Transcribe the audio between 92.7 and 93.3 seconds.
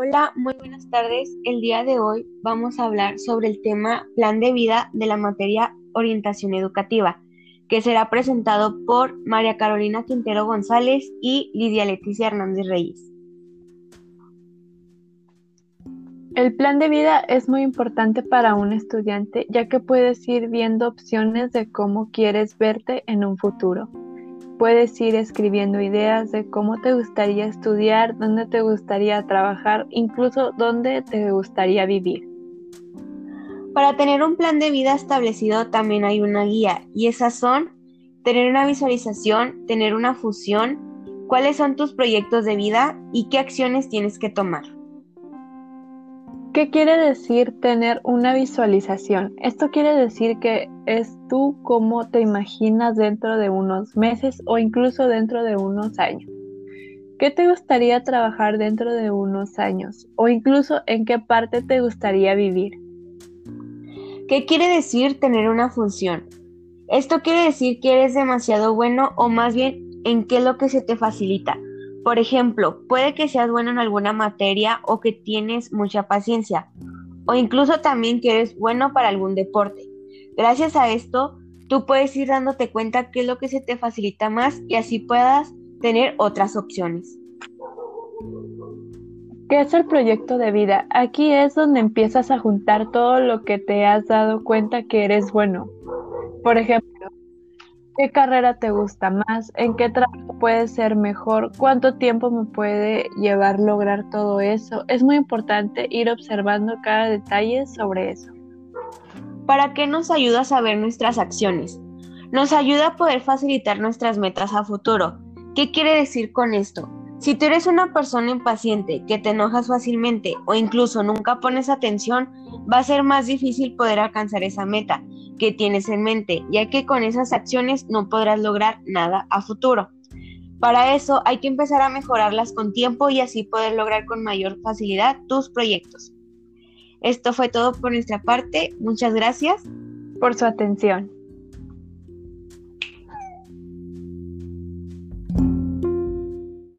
todo